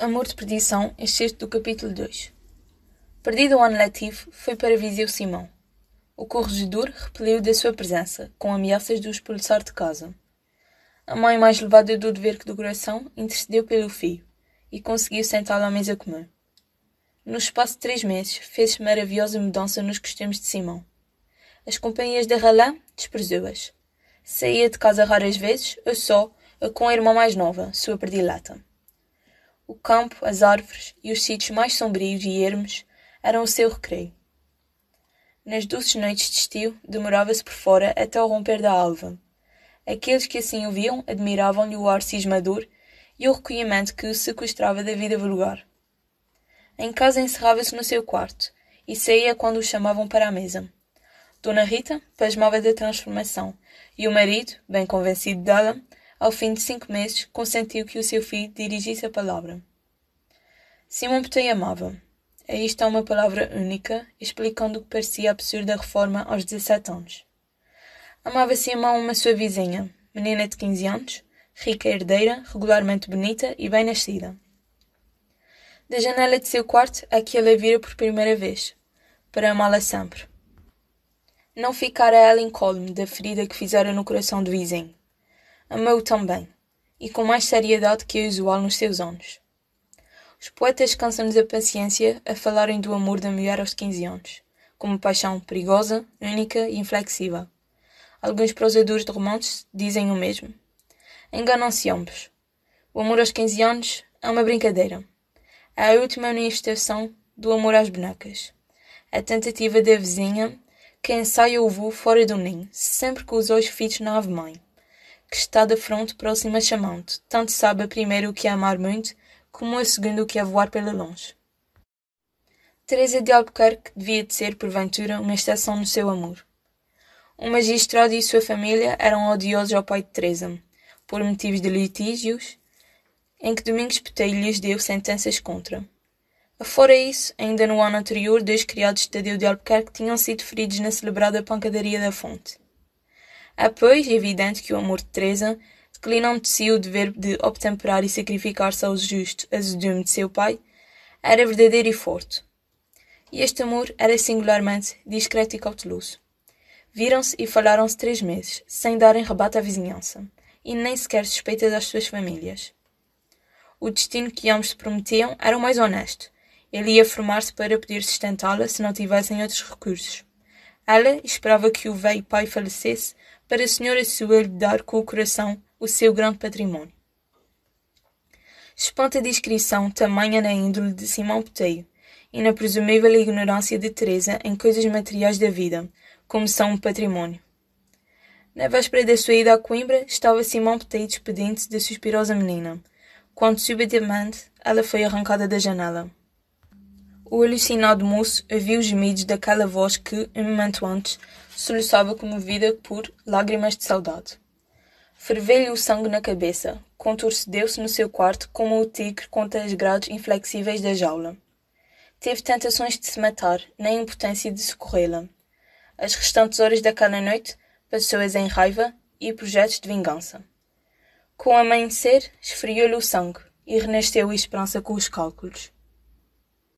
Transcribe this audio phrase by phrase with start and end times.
[0.00, 2.32] Amor de Perdição, excerto do capítulo 2
[3.22, 5.46] Perdido o ano letivo, foi para Viseu Simão.
[6.16, 10.14] O corregedor repeliu da sua presença, com ameaças de o expulsar de casa.
[11.06, 14.26] A mãe, mais levada do dever que do coração, intercedeu pelo filho
[14.72, 16.26] e conseguiu sentá-lo à mesa comum.
[17.22, 20.82] No espaço de três meses, fez-se maravilhosa mudança nos costumes de Simão.
[21.66, 23.74] As companhias de Ralã desprezou-as.
[24.24, 26.34] Saía de casa raras vezes, ou só,
[26.72, 28.64] com a irmã mais nova, sua predileta.
[29.70, 32.84] O campo, as árvores e os sítios mais sombrios e ermos
[33.22, 34.12] eram o seu recreio.
[35.44, 39.16] Nas doces noites de estio, demorava-se por fora até ao romper da alva.
[39.86, 42.66] Aqueles que assim o viam admiravam-lhe o ar cismador
[43.16, 45.64] e o recolhimento que o sequestrava da vida vulgar.
[46.76, 48.52] Em casa encerrava-se no seu quarto
[48.88, 50.68] e saía quando o chamavam para a mesa.
[51.40, 53.56] Dona Rita pasmava da transformação
[53.96, 55.80] e o marido, bem convencido dela,
[56.18, 59.62] ao fim de cinco meses, consentiu que o seu filho dirigisse a palavra.
[60.92, 61.96] Simão Boteio amava.
[62.48, 67.24] Aí está uma palavra única, explicando o que parecia absurda reforma aos 17 anos.
[68.24, 71.24] Amava Simão uma sua vizinha, menina de 15 anos,
[71.54, 74.36] rica herdeira, regularmente bonita e bem nascida.
[75.88, 78.74] Da janela de seu quarto a que ela vira por primeira vez,
[79.30, 80.28] para amá-la sempre.
[81.54, 84.92] Não ficara ela incólume da ferida que fizera no coração do vizinho
[85.70, 86.48] amou também,
[86.98, 89.39] e com mais seriedade que é usual nos seus anos.
[90.40, 94.40] Os poetas cansam-nos a paciência a falarem do amor da mulher aos quinze anos,
[94.78, 97.46] como paixão perigosa, única e inflexível.
[98.22, 100.54] Alguns prosadores de romances dizem o mesmo.
[101.30, 102.30] Enganam-se ambos.
[102.94, 105.04] O amor aos quinze anos é uma brincadeira.
[105.76, 108.54] É a última manifestação do amor às bonecas.
[109.12, 110.58] A tentativa da vizinha
[111.02, 114.54] que ensaia o voo fora do ninho, sempre com os olhos fitos na ave-mãe
[115.30, 117.12] que está de fronte próxima chamando.
[117.28, 119.14] Tanto sabe a primeira o que é amar muito,
[119.50, 121.34] como a segunda o que é voar pela longe.
[122.86, 126.44] Teresa de Albuquerque devia de ser, porventura, uma exceção no seu amor.
[127.38, 130.58] O magistrado e sua família eram odiosos ao pai de Teresa,
[131.06, 132.58] por motivos de litígios,
[133.40, 135.84] em que Domingos Peteiro lhes deu sentenças contra.
[136.58, 140.78] Afora isso, ainda no ano anterior, dois criados de Tadeu de Albuquerque tinham sido feridos
[140.80, 142.58] na celebrada pancadaria da fonte.
[143.56, 145.58] É, pois, evidente que o amor de Teresa,
[146.00, 150.30] declinando de si o dever de obtemperar e sacrificar-se aos justos a azedume de seu
[150.30, 150.58] pai,
[151.22, 152.42] era verdadeiro e forte.
[153.30, 156.18] E este amor era singularmente discreto e cauteloso.
[156.92, 160.26] Viram-se e falaram-se três meses, sem darem rebate à vizinhança,
[160.64, 162.72] e nem sequer suspeita das suas famílias.
[163.78, 166.30] O destino que ambos se prometiam era o mais honesto.
[166.72, 170.24] Ele ia formar-se para poder sustentá-la se não tivessem outros recursos.
[170.86, 173.14] Ela esperava que o velho pai falecesse
[173.46, 176.92] para a senhora sua lhe dar com o coração o seu grande patrimônio.
[178.76, 181.86] Espanta a descrição tamanha na índole de Simão Peteio
[182.30, 185.88] e na presumível ignorância de Teresa em coisas materiais da vida,
[186.28, 187.40] como são o patrimônio.
[188.54, 192.78] Na véspera da sua ida a Coimbra, estava Simão Peteio despedindo-se da suspirosa menina,
[193.34, 196.10] quando subitamente ela foi arrancada da janela.
[197.24, 201.18] O alucinado moço ouviu os gemidos daquela voz que, um momento antes,
[201.56, 204.38] soluçava comovida por lágrimas de saudade.
[205.22, 210.08] Ferveu-lhe o sangue na cabeça, contorcedeu-se no seu quarto como o tigre contra as grades
[210.08, 211.36] inflexíveis da jaula.
[212.18, 215.28] Teve tentações de se matar, nem impotência de socorrê-la.
[215.98, 217.54] As restantes horas daquela noite
[217.90, 220.42] passou-as em raiva e projetos de vingança.
[221.36, 225.70] Com o amanhecer, esfriou-lhe o sangue e renasceu a esperança com os cálculos.